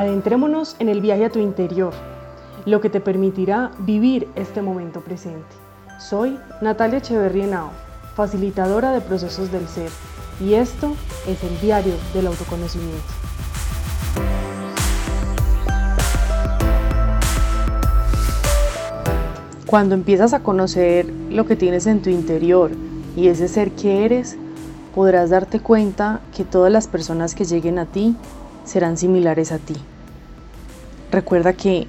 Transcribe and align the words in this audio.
Adentrémonos 0.00 0.76
en 0.78 0.88
el 0.88 1.02
viaje 1.02 1.26
a 1.26 1.30
tu 1.30 1.40
interior, 1.40 1.92
lo 2.64 2.80
que 2.80 2.88
te 2.88 3.02
permitirá 3.02 3.70
vivir 3.80 4.28
este 4.34 4.62
momento 4.62 5.02
presente. 5.02 5.44
Soy 5.98 6.38
Natalia 6.62 7.00
Echeverría 7.00 7.66
facilitadora 8.14 8.92
de 8.92 9.02
procesos 9.02 9.52
del 9.52 9.68
ser, 9.68 9.90
y 10.40 10.54
esto 10.54 10.94
es 11.28 11.44
el 11.44 11.60
diario 11.60 11.92
del 12.14 12.28
autoconocimiento. 12.28 13.12
Cuando 19.66 19.94
empiezas 19.94 20.32
a 20.32 20.40
conocer 20.40 21.12
lo 21.28 21.44
que 21.44 21.56
tienes 21.56 21.86
en 21.86 22.00
tu 22.00 22.08
interior 22.08 22.70
y 23.16 23.28
ese 23.28 23.48
ser 23.48 23.72
que 23.72 24.06
eres, 24.06 24.38
podrás 24.94 25.28
darte 25.28 25.60
cuenta 25.60 26.22
que 26.34 26.44
todas 26.44 26.72
las 26.72 26.88
personas 26.88 27.34
que 27.34 27.44
lleguen 27.44 27.78
a 27.78 27.84
ti 27.84 28.16
serán 28.64 28.96
similares 28.96 29.52
a 29.52 29.58
ti. 29.58 29.76
Recuerda 31.10 31.52
que 31.52 31.86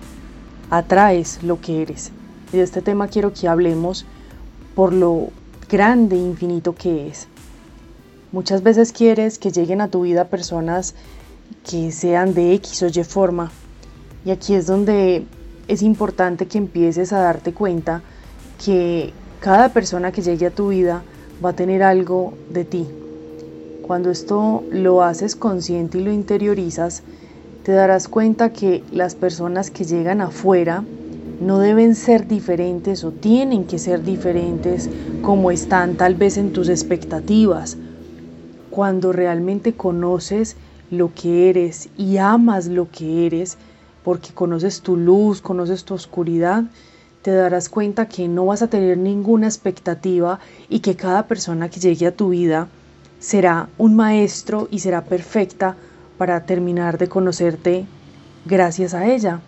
atraes 0.70 1.44
lo 1.44 1.62
que 1.62 1.82
eres. 1.82 2.12
Y 2.52 2.58
de 2.58 2.64
este 2.64 2.82
tema 2.82 3.08
quiero 3.08 3.34
que 3.34 3.48
hablemos 3.48 4.06
por 4.76 4.94
lo 4.94 5.30
grande 5.70 6.16
e 6.16 6.20
infinito 6.20 6.74
que 6.76 7.08
es. 7.08 7.28
Muchas 8.32 8.64
veces 8.64 8.92
quieres 8.92 9.38
que 9.38 9.52
lleguen 9.52 9.82
a 9.82 9.90
tu 9.90 10.02
vida 10.02 10.26
personas 10.26 10.96
que 11.70 11.92
sean 11.92 12.34
de 12.34 12.54
X 12.54 12.84
o 12.84 12.88
Y 12.88 13.04
forma. 13.04 13.52
Y 14.26 14.32
aquí 14.32 14.54
es 14.56 14.68
donde 14.68 15.26
es 15.68 15.82
importante 15.82 16.48
que 16.48 16.58
empieces 16.58 17.14
a 17.14 17.20
darte 17.20 17.54
cuenta 17.54 18.02
que 18.64 19.14
cada 19.40 19.70
persona 19.70 20.12
que 20.12 20.22
llegue 20.22 20.48
a 20.48 20.52
tu 20.52 20.70
vida 20.70 21.04
va 21.44 21.50
a 21.50 21.54
tener 21.54 21.84
algo 21.84 22.34
de 22.50 22.66
ti. 22.66 22.88
Cuando 23.82 24.12
esto 24.12 24.64
lo 24.70 25.04
haces 25.04 25.36
consciente 25.36 25.98
y 25.98 26.04
lo 26.04 26.12
interiorizas, 26.12 27.04
te 27.64 27.72
darás 27.72 28.08
cuenta 28.08 28.54
que 28.54 28.84
las 28.92 29.16
personas 29.16 29.72
que 29.72 29.86
llegan 29.86 30.22
afuera 30.22 30.86
no 31.40 31.58
deben 31.60 31.96
ser 31.96 32.28
diferentes 32.28 33.04
o 33.04 33.12
tienen 33.12 33.66
que 33.66 33.80
ser 33.80 34.04
diferentes 34.04 34.90
como 35.22 35.52
están 35.52 35.96
tal 35.96 36.16
vez 36.16 36.38
en 36.38 36.52
tus 36.52 36.70
expectativas. 36.70 37.78
Cuando 38.70 39.12
realmente 39.12 39.74
conoces 39.74 40.56
lo 40.92 41.12
que 41.14 41.50
eres 41.50 41.90
y 41.98 42.18
amas 42.18 42.68
lo 42.68 42.90
que 42.92 43.26
eres, 43.26 43.58
porque 44.04 44.34
conoces 44.34 44.82
tu 44.82 44.96
luz, 44.96 45.42
conoces 45.42 45.86
tu 45.86 45.96
oscuridad, 45.96 46.66
te 47.24 47.32
darás 47.32 47.70
cuenta 47.70 48.08
que 48.08 48.28
no 48.28 48.46
vas 48.46 48.62
a 48.62 48.70
tener 48.70 48.98
ninguna 48.98 49.48
expectativa 49.48 50.40
y 50.70 50.80
que 50.80 50.96
cada 50.96 51.28
persona 51.28 51.70
que 51.70 51.80
llegue 51.80 52.08
a 52.08 52.16
tu 52.16 52.30
vida 52.30 52.70
será 53.22 53.70
un 53.78 53.96
maestro 53.96 54.68
y 54.72 54.80
será 54.80 55.06
perfecta 55.06 55.76
para 56.18 56.46
terminar 56.46 56.98
de 56.98 57.08
conocerte 57.08 57.86
gracias 58.46 58.96
a 58.96 59.06
ella. 59.06 59.42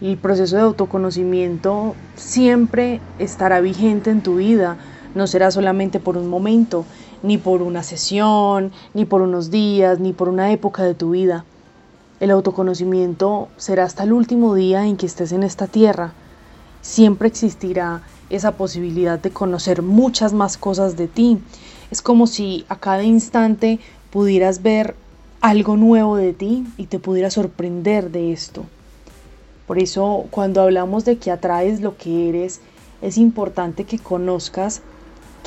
El 0.00 0.18
proceso 0.18 0.56
de 0.56 0.62
autoconocimiento 0.62 1.94
siempre 2.16 3.00
estará 3.20 3.60
vigente 3.60 4.10
en 4.10 4.22
tu 4.22 4.36
vida, 4.36 4.76
no 5.14 5.28
será 5.28 5.52
solamente 5.52 6.00
por 6.00 6.16
un 6.16 6.28
momento, 6.28 6.84
ni 7.22 7.38
por 7.38 7.62
una 7.62 7.84
sesión, 7.84 8.72
ni 8.92 9.04
por 9.04 9.22
unos 9.22 9.50
días, 9.50 10.00
ni 10.00 10.12
por 10.12 10.28
una 10.28 10.50
época 10.50 10.82
de 10.82 10.94
tu 10.94 11.10
vida. 11.10 11.44
El 12.18 12.32
autoconocimiento 12.32 13.48
será 13.56 13.84
hasta 13.84 14.02
el 14.02 14.12
último 14.12 14.54
día 14.54 14.86
en 14.86 14.96
que 14.96 15.06
estés 15.06 15.30
en 15.30 15.44
esta 15.44 15.68
tierra 15.68 16.12
siempre 16.80 17.28
existirá 17.28 18.02
esa 18.30 18.52
posibilidad 18.52 19.18
de 19.18 19.30
conocer 19.30 19.82
muchas 19.82 20.32
más 20.32 20.56
cosas 20.56 20.96
de 20.96 21.08
ti. 21.08 21.38
Es 21.90 22.02
como 22.02 22.26
si 22.26 22.64
a 22.68 22.76
cada 22.76 23.02
instante 23.02 23.80
pudieras 24.10 24.62
ver 24.62 24.94
algo 25.40 25.76
nuevo 25.76 26.16
de 26.16 26.32
ti 26.32 26.66
y 26.76 26.86
te 26.86 26.98
pudieras 26.98 27.34
sorprender 27.34 28.10
de 28.10 28.32
esto. 28.32 28.64
Por 29.66 29.78
eso 29.78 30.26
cuando 30.30 30.62
hablamos 30.62 31.04
de 31.04 31.18
que 31.18 31.30
atraes 31.30 31.80
lo 31.80 31.96
que 31.96 32.28
eres, 32.28 32.60
es 33.02 33.16
importante 33.18 33.84
que 33.84 33.98
conozcas 33.98 34.82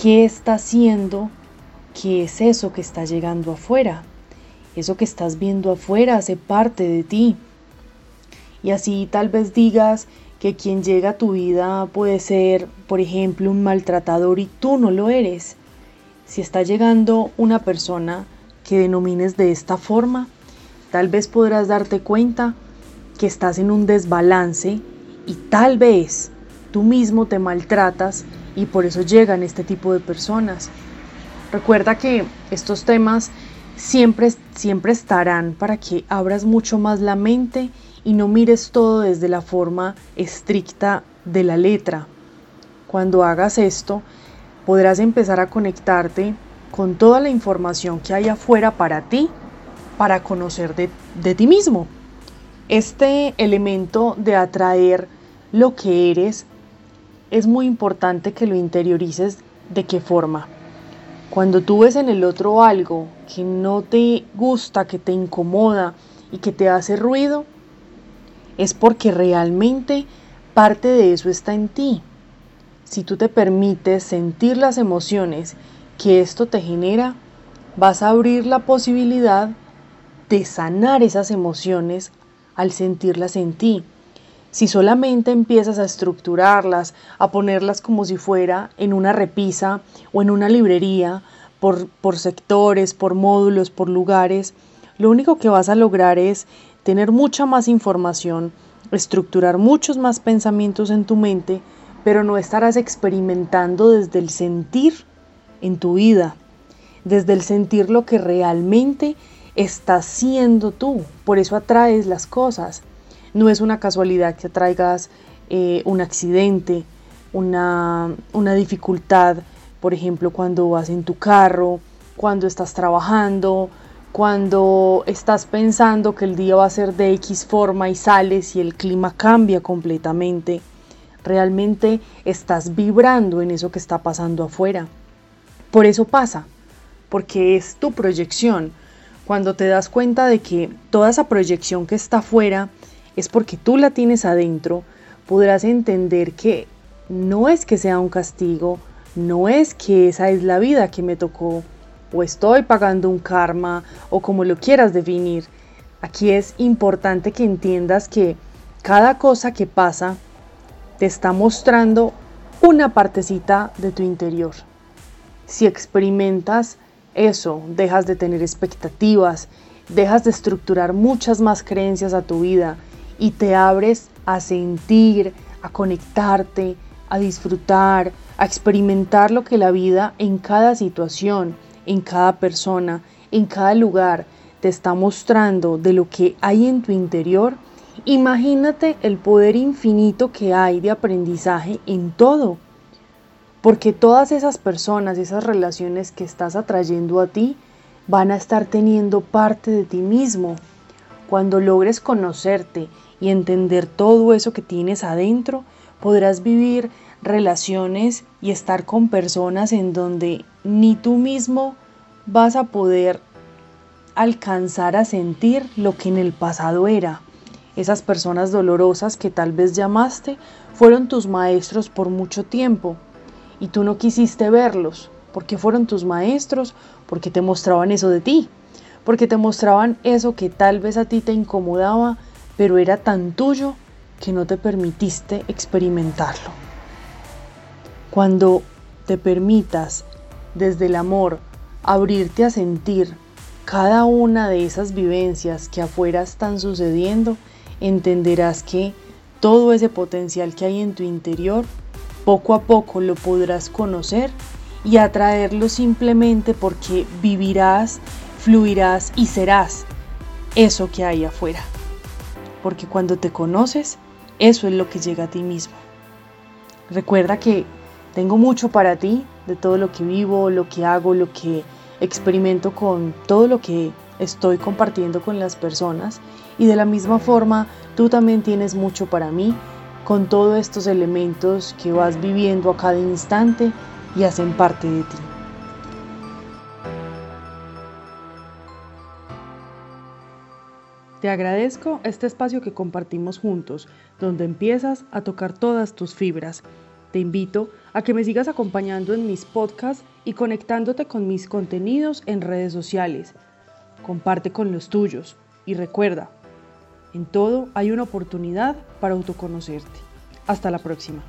qué 0.02 0.26
está 0.26 0.56
haciendo, 0.56 1.30
qué 2.00 2.24
es 2.24 2.42
eso 2.42 2.74
que 2.74 2.82
está 2.82 3.06
llegando 3.06 3.52
afuera. 3.52 4.04
Eso 4.76 4.98
que 4.98 5.06
estás 5.06 5.38
viendo 5.38 5.72
afuera 5.72 6.16
hace 6.16 6.36
parte 6.36 6.88
de 6.88 7.04
ti. 7.04 7.36
Y 8.64 8.72
así 8.72 9.08
tal 9.12 9.30
vez 9.30 9.54
digas, 9.54 10.08
que 10.44 10.58
quien 10.58 10.84
llega 10.84 11.12
a 11.12 11.18
tu 11.18 11.32
vida 11.32 11.86
puede 11.86 12.20
ser, 12.20 12.68
por 12.88 13.00
ejemplo, 13.00 13.50
un 13.50 13.64
maltratador 13.64 14.40
y 14.40 14.50
tú 14.60 14.78
no 14.78 14.92
lo 14.92 15.10
eres. 15.10 15.56
Si 16.26 16.42
está 16.42 16.64
llegando 16.64 17.32
una 17.38 17.60
persona 17.60 18.26
que 18.66 18.78
denomines 18.78 19.38
de 19.38 19.54
esta 19.54 19.78
forma, 19.78 20.28
tal 20.92 21.08
vez 21.08 21.30
podrás 21.30 21.70
darte 21.70 22.02
cuenta 22.02 22.56
que 23.18 23.26
estás 23.26 23.58
en 23.58 23.72
un 23.72 23.86
desbalance 23.86 24.82
y 25.26 25.34
tal 25.50 25.78
vez 25.78 26.30
tú 26.72 26.84
mismo 26.84 27.26
te 27.26 27.40
maltratas 27.40 28.26
y 28.54 28.66
por 28.66 28.84
eso 28.86 29.02
llegan 29.02 29.44
este 29.44 29.64
tipo 29.64 29.94
de 29.94 30.02
personas. 30.02 30.70
Recuerda 31.54 31.98
que 31.98 32.26
estos 32.52 32.84
temas 32.84 33.32
siempre, 33.78 34.34
siempre 34.56 34.92
estarán 34.92 35.54
para 35.54 35.78
que 35.78 36.04
abras 36.10 36.44
mucho 36.44 36.80
más 36.80 37.00
la 37.00 37.16
mente 37.16 37.70
y 38.04 38.14
no 38.14 38.28
mires 38.28 38.72
todo 38.72 39.02
desde 39.02 39.30
la 39.30 39.42
forma 39.42 39.96
estricta 40.16 41.04
de 41.26 41.44
la 41.44 41.58
letra. 41.58 42.08
Cuando 42.88 43.24
hagas 43.24 43.58
esto, 43.58 44.02
podrás 44.66 45.00
empezar 45.00 45.40
a 45.40 45.50
conectarte 45.50 46.36
con 46.72 46.96
toda 46.96 47.20
la 47.20 47.30
información 47.30 48.00
que 48.00 48.14
hay 48.14 48.30
afuera 48.30 48.72
para 48.72 49.02
ti, 49.02 49.30
para 49.98 50.24
conocer 50.24 50.76
de, 50.76 50.90
de 51.22 51.36
ti 51.36 51.48
mismo. 51.48 51.88
Este 52.70 53.34
elemento 53.38 54.16
de 54.18 54.36
atraer 54.36 55.08
lo 55.52 55.76
que 55.76 56.12
eres 56.12 56.46
es 57.32 57.48
muy 57.48 57.66
importante 57.66 58.34
que 58.34 58.48
lo 58.48 58.56
interiorices 58.56 59.38
de 59.74 59.86
qué 59.86 60.00
forma. 60.00 60.48
Cuando 61.30 61.62
tú 61.62 61.80
ves 61.80 61.96
en 61.96 62.10
el 62.10 62.24
otro 62.24 62.64
algo 62.64 63.08
que 63.34 63.44
no 63.44 63.82
te 63.82 64.24
gusta, 64.36 64.86
que 64.86 65.00
te 65.00 65.12
incomoda 65.12 65.96
y 66.32 66.38
que 66.38 66.52
te 66.52 66.70
hace 66.70 66.96
ruido, 66.96 67.46
es 68.58 68.74
porque 68.74 69.12
realmente 69.12 70.06
parte 70.54 70.88
de 70.88 71.14
eso 71.14 71.30
está 71.30 71.54
en 71.54 71.68
ti. 71.68 72.02
Si 72.84 73.04
tú 73.04 73.18
te 73.18 73.30
permites 73.30 74.04
sentir 74.04 74.58
las 74.58 74.78
emociones 74.78 75.56
que 75.98 76.22
esto 76.22 76.46
te 76.46 76.62
genera, 76.62 77.16
vas 77.76 78.04
a 78.04 78.10
abrir 78.10 78.46
la 78.46 78.60
posibilidad 78.60 79.50
de 80.30 80.46
sanar 80.46 81.04
esas 81.04 81.32
emociones 81.32 82.12
al 82.56 82.72
sentirlas 82.72 83.36
en 83.36 83.54
ti. 83.54 83.84
Si 84.52 84.68
solamente 84.68 85.32
empiezas 85.32 85.80
a 85.80 85.86
estructurarlas, 85.86 86.94
a 87.18 87.32
ponerlas 87.32 87.82
como 87.82 88.06
si 88.06 88.18
fuera 88.18 88.70
en 88.78 88.94
una 88.94 89.12
repisa 89.12 89.82
o 90.12 90.22
en 90.22 90.30
una 90.30 90.50
librería, 90.50 91.24
por, 91.60 91.88
por 91.88 92.20
sectores, 92.20 92.94
por 92.94 93.16
módulos, 93.16 93.70
por 93.70 93.88
lugares, 93.88 94.54
lo 94.98 95.10
único 95.10 95.38
que 95.38 95.48
vas 95.48 95.70
a 95.70 95.76
lograr 95.76 96.20
es 96.20 96.46
tener 96.84 97.12
mucha 97.12 97.46
más 97.46 97.68
información, 97.68 98.52
estructurar 98.92 99.58
muchos 99.58 99.98
más 99.98 100.20
pensamientos 100.20 100.90
en 100.90 101.06
tu 101.06 101.16
mente, 101.16 101.62
pero 102.04 102.24
no 102.24 102.38
estarás 102.38 102.76
experimentando 102.76 103.90
desde 103.90 104.20
el 104.20 104.30
sentir 104.30 104.94
en 105.62 105.78
tu 105.78 105.96
vida, 105.96 106.36
desde 107.06 107.34
el 107.34 107.42
sentir 107.42 107.90
lo 107.90 108.06
que 108.06 108.18
realmente 108.18 109.16
estás 109.56 110.06
siendo 110.06 110.72
tú. 110.72 111.02
Por 111.24 111.40
eso 111.40 111.56
atraes 111.56 112.06
las 112.06 112.28
cosas. 112.28 112.82
No 113.34 113.50
es 113.50 113.62
una 113.62 113.80
casualidad 113.80 114.36
que 114.36 114.48
atraigas 114.48 115.10
eh, 115.50 115.82
un 115.86 116.02
accidente, 116.02 116.84
una, 117.32 118.14
una 118.34 118.54
dificultad, 118.54 119.38
por 119.80 119.94
ejemplo, 119.94 120.32
cuando 120.32 120.70
vas 120.70 120.90
en 120.90 121.04
tu 121.04 121.18
carro, 121.18 121.80
cuando 122.16 122.48
estás 122.48 122.74
trabajando, 122.74 123.70
cuando 124.14 125.04
estás 125.08 125.48
pensando 125.48 126.14
que 126.14 126.26
el 126.26 126.36
día 126.36 126.56
va 126.56 126.66
a 126.66 126.70
ser 126.70 126.94
de 126.94 127.14
X 127.14 127.48
forma 127.48 127.90
y 127.90 127.96
sales 127.96 128.56
y 128.56 128.62
el 128.62 128.76
clima 128.76 129.12
cambia 129.18 129.60
completamente, 129.60 130.62
realmente 131.24 132.00
estás 132.24 132.76
vibrando 132.76 133.42
en 133.42 133.50
eso 133.50 133.72
que 133.72 133.80
está 133.80 133.98
pasando 133.98 134.44
afuera. 134.44 134.86
Por 135.72 135.88
eso 135.88 136.06
pasa, 136.06 136.46
porque 137.10 137.58
es 137.58 137.76
tu 137.78 137.92
proyección. 137.92 138.72
Cuando 139.26 139.56
te 139.56 139.66
das 139.66 139.90
cuenta 139.90 140.28
de 140.28 140.38
que 140.42 140.70
toda 140.92 141.10
esa 141.10 141.28
proyección 141.28 141.88
que 141.88 141.96
está 141.96 142.20
afuera 142.20 142.70
es 143.16 143.30
porque 143.30 143.58
tú 143.58 143.78
la 143.78 143.90
tienes 143.90 144.26
adentro, 144.26 144.84
podrás 145.26 145.64
entender 145.64 146.34
que 146.34 146.68
no 147.10 147.50
es 147.50 147.66
que 147.66 147.80
sea 147.80 147.98
un 147.98 148.10
castigo, 148.10 148.78
no 149.16 149.50
es 149.50 149.74
que 149.74 150.08
esa 150.10 150.30
es 150.30 150.44
la 150.44 150.60
vida 150.60 150.92
que 150.92 151.02
me 151.02 151.16
tocó 151.16 151.64
o 152.14 152.24
estoy 152.24 152.64
pagando 152.64 153.10
un 153.10 153.20
karma 153.20 153.84
o 154.10 154.20
como 154.20 154.44
lo 154.44 154.56
quieras 154.56 154.94
definir. 154.94 155.46
Aquí 156.02 156.32
es 156.32 156.54
importante 156.58 157.32
que 157.32 157.44
entiendas 157.44 158.08
que 158.08 158.36
cada 158.82 159.18
cosa 159.18 159.54
que 159.54 159.66
pasa 159.66 160.16
te 161.00 161.06
está 161.06 161.32
mostrando 161.32 162.14
una 162.62 162.90
partecita 162.94 163.72
de 163.78 163.92
tu 163.92 164.04
interior. 164.04 164.54
Si 165.46 165.66
experimentas 165.66 166.78
eso, 167.16 167.62
dejas 167.68 168.06
de 168.06 168.16
tener 168.16 168.42
expectativas, 168.42 169.48
dejas 169.90 170.24
de 170.24 170.32
estructurar 170.32 170.94
muchas 170.94 171.42
más 171.42 171.64
creencias 171.64 172.14
a 172.14 172.22
tu 172.22 172.42
vida 172.42 172.78
y 173.20 173.32
te 173.32 173.56
abres 173.56 174.10
a 174.26 174.40
sentir, 174.40 175.34
a 175.62 175.70
conectarte, 175.70 176.76
a 177.10 177.20
disfrutar, 177.20 178.12
a 178.38 178.46
experimentar 178.46 179.32
lo 179.32 179.44
que 179.44 179.58
la 179.58 179.72
vida 179.72 180.14
en 180.18 180.38
cada 180.38 180.76
situación, 180.76 181.56
en 181.86 182.02
cada 182.02 182.40
persona, 182.40 183.02
en 183.32 183.46
cada 183.46 183.74
lugar 183.76 184.26
te 184.60 184.70
está 184.70 184.94
mostrando 184.94 185.78
de 185.78 185.94
lo 185.94 186.10
que 186.10 186.36
hay 186.40 186.68
en 186.68 186.82
tu 186.82 186.92
interior, 186.92 187.56
imagínate 188.06 188.96
el 189.02 189.18
poder 189.18 189.56
infinito 189.56 190.32
que 190.32 190.54
hay 190.54 190.80
de 190.80 190.92
aprendizaje 190.92 191.80
en 191.86 192.12
todo. 192.12 192.58
Porque 193.62 193.94
todas 193.94 194.32
esas 194.32 194.58
personas, 194.58 195.18
esas 195.18 195.44
relaciones 195.44 196.12
que 196.12 196.24
estás 196.24 196.56
atrayendo 196.56 197.20
a 197.20 197.28
ti, 197.28 197.58
van 198.08 198.32
a 198.32 198.36
estar 198.36 198.66
teniendo 198.66 199.22
parte 199.22 199.72
de 199.72 199.84
ti 199.84 199.98
mismo. 199.98 200.56
Cuando 201.30 201.60
logres 201.60 202.00
conocerte 202.00 202.88
y 203.20 203.30
entender 203.30 203.86
todo 203.86 204.34
eso 204.34 204.54
que 204.54 204.62
tienes 204.62 205.04
adentro, 205.04 205.64
podrás 206.02 206.44
vivir 206.44 206.90
relaciones 207.24 208.26
y 208.42 208.52
estar 208.52 208.86
con 208.86 209.10
personas 209.10 209.72
en 209.72 209.94
donde 209.94 210.46
ni 210.64 210.96
tú 210.96 211.16
mismo 211.16 211.76
vas 212.26 212.56
a 212.56 212.66
poder 212.66 213.20
alcanzar 214.16 214.96
a 214.96 215.06
sentir 215.06 215.68
lo 215.76 215.98
que 215.98 216.10
en 216.10 216.18
el 216.18 216.34
pasado 216.34 216.88
era. 216.88 217.22
Esas 217.76 218.02
personas 218.02 218.52
dolorosas 218.52 219.18
que 219.18 219.32
tal 219.32 219.52
vez 219.52 219.74
llamaste 219.74 220.38
fueron 220.74 221.08
tus 221.08 221.28
maestros 221.28 221.90
por 221.90 222.10
mucho 222.10 222.44
tiempo 222.44 222.98
y 223.60 223.68
tú 223.68 223.84
no 223.84 223.98
quisiste 223.98 224.50
verlos. 224.50 225.10
porque 225.32 225.58
fueron 225.58 225.88
tus 225.88 226.06
maestros? 226.06 226.76
Porque 227.08 227.32
te 227.32 227.42
mostraban 227.42 227.92
eso 227.92 228.10
de 228.10 228.22
ti. 228.22 228.50
Porque 229.04 229.26
te 229.26 229.36
mostraban 229.36 229.98
eso 230.04 230.36
que 230.36 230.52
tal 230.52 230.80
vez 230.80 230.96
a 230.96 231.06
ti 231.06 231.22
te 231.22 231.34
incomodaba, 231.34 232.20
pero 232.56 232.78
era 232.78 232.98
tan 232.98 233.32
tuyo 233.32 233.74
que 234.20 234.32
no 234.32 234.46
te 234.46 234.58
permitiste 234.58 235.44
experimentarlo. 235.48 236.63
Cuando 238.14 238.62
te 239.08 239.18
permitas 239.18 240.06
desde 240.54 240.86
el 240.86 240.96
amor 240.96 241.40
abrirte 241.82 242.46
a 242.46 242.52
sentir 242.52 243.16
cada 243.66 244.06
una 244.06 244.50
de 244.50 244.68
esas 244.68 244.94
vivencias 244.94 245.68
que 245.68 245.82
afuera 245.82 246.22
están 246.22 246.60
sucediendo, 246.60 247.38
entenderás 247.82 248.62
que 248.62 248.94
todo 249.40 249.74
ese 249.74 249.90
potencial 249.90 250.54
que 250.54 250.66
hay 250.66 250.82
en 250.82 250.94
tu 250.94 251.02
interior, 251.02 251.66
poco 252.24 252.54
a 252.54 252.62
poco 252.62 253.02
lo 253.02 253.16
podrás 253.16 253.72
conocer 253.72 254.30
y 254.86 254.98
atraerlo 254.98 255.68
simplemente 255.68 256.54
porque 256.54 257.08
vivirás, 257.20 258.00
fluirás 258.38 259.12
y 259.16 259.26
serás 259.26 259.86
eso 260.54 260.88
que 260.92 261.04
hay 261.04 261.26
afuera. 261.26 261.64
Porque 262.62 262.86
cuando 262.86 263.18
te 263.18 263.32
conoces, 263.32 263.98
eso 264.38 264.68
es 264.68 264.74
lo 264.74 264.88
que 264.88 265.00
llega 265.00 265.24
a 265.24 265.32
ti 265.32 265.42
mismo. 265.42 265.74
Recuerda 266.92 267.40
que 267.40 267.66
tengo 268.14 268.38
mucho 268.38 268.70
para 268.70 268.96
ti 268.96 269.26
de 269.48 269.56
todo 269.56 269.78
lo 269.78 269.92
que 269.92 270.04
vivo, 270.04 270.50
lo 270.50 270.70
que 270.70 270.86
hago, 270.86 271.14
lo 271.14 271.32
que 271.34 271.64
experimento 272.00 272.74
con 272.74 273.14
todo 273.28 273.48
lo 273.48 273.60
que 273.60 273.92
estoy 274.20 274.58
compartiendo 274.58 275.22
con 275.22 275.40
las 275.40 275.56
personas 275.56 276.22
y 276.58 276.68
de 276.68 276.76
la 276.76 276.86
misma 276.86 277.20
forma 277.20 277.68
tú 277.96 278.10
también 278.10 278.42
tienes 278.42 278.76
mucho 278.76 279.08
para 279.08 279.32
mí 279.32 279.56
con 280.04 280.28
todos 280.28 280.60
estos 280.60 280.88
elementos 280.88 281.76
que 281.82 281.92
vas 281.92 282.20
viviendo 282.20 282.70
a 282.70 282.78
cada 282.78 283.00
instante 283.00 283.72
y 284.16 284.24
hacen 284.24 284.54
parte 284.54 284.90
de 284.90 285.04
ti. 285.04 285.18
Te 291.22 291.30
agradezco 291.30 292.02
este 292.04 292.28
espacio 292.28 292.60
que 292.60 292.74
compartimos 292.74 293.40
juntos, 293.40 293.88
donde 294.20 294.44
empiezas 294.44 295.06
a 295.10 295.22
tocar 295.22 295.54
todas 295.54 295.94
tus 295.94 296.14
fibras. 296.14 296.64
Te 297.14 297.20
invito 297.20 297.70
a 297.94 298.02
que 298.02 298.14
me 298.14 298.24
sigas 298.24 298.48
acompañando 298.48 299.14
en 299.14 299.28
mis 299.28 299.46
podcasts 299.46 300.04
y 300.26 300.34
conectándote 300.34 301.06
con 301.06 301.28
mis 301.28 301.48
contenidos 301.48 302.24
en 302.26 302.42
redes 302.42 302.74
sociales. 302.74 303.34
Comparte 304.04 304.52
con 304.52 304.72
los 304.72 304.90
tuyos 304.90 305.36
y 305.66 305.76
recuerda, 305.76 306.30
en 307.14 307.26
todo 307.26 307.70
hay 307.74 307.92
una 307.92 308.04
oportunidad 308.04 308.76
para 309.00 309.14
autoconocerte. 309.14 310.00
Hasta 310.48 310.72
la 310.72 310.80
próxima. 310.80 311.24